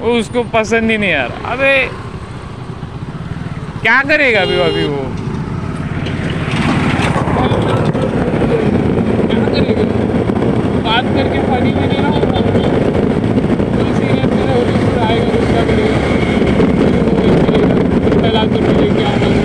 [0.00, 1.88] वो उसको पसंद ही नहीं यार। अबे,
[3.82, 5.04] क्या करेगा अभी अभी वो?
[10.84, 12.10] बात करके भी नहीं रहा
[15.06, 15.30] आएगा
[18.58, 19.35] करेगा। तो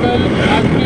[0.00, 0.77] Apple, Apple.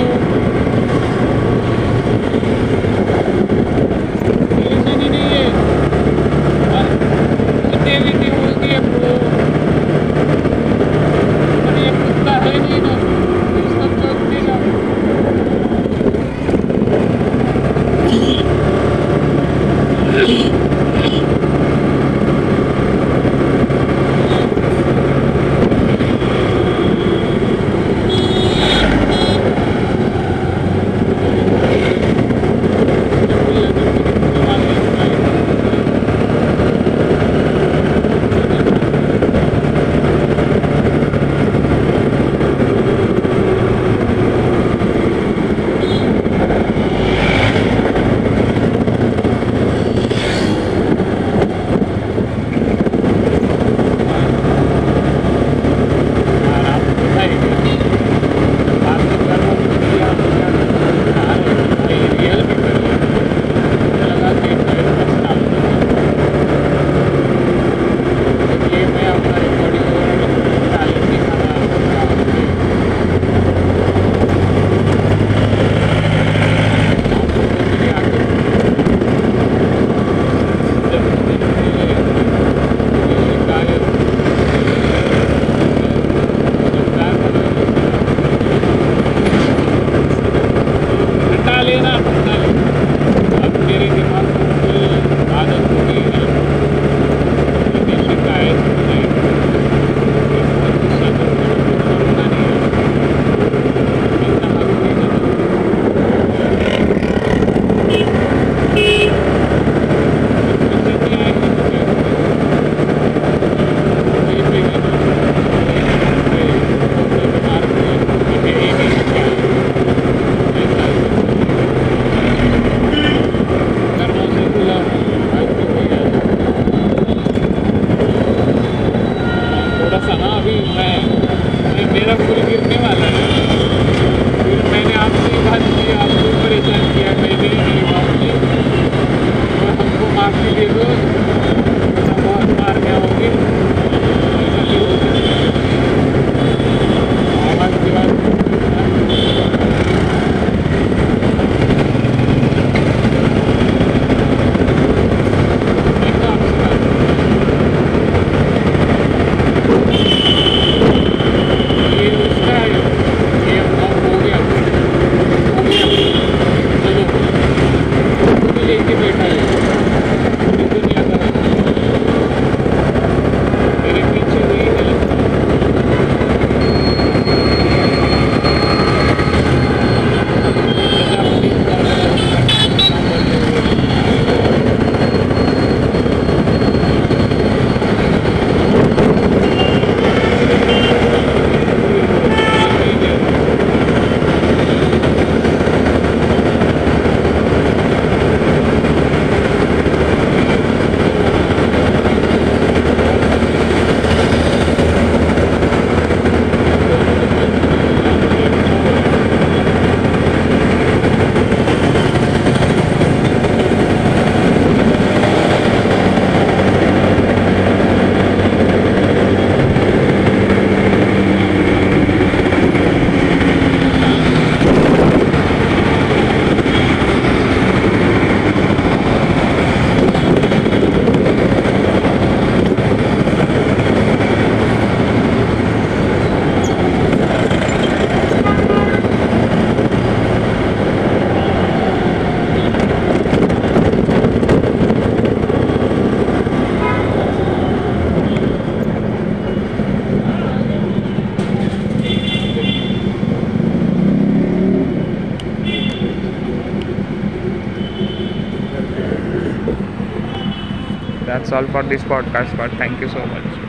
[132.03, 133.27] मेरा पुल गिरने वाला है
[134.45, 138.31] फिर मैंने आपसे ही बात की, आपको परेशान किया, मैंने मेरी बात की।
[139.63, 141.22] और हमको माफ़ी दे दो।
[261.43, 263.62] That's all for this podcast but thank you so much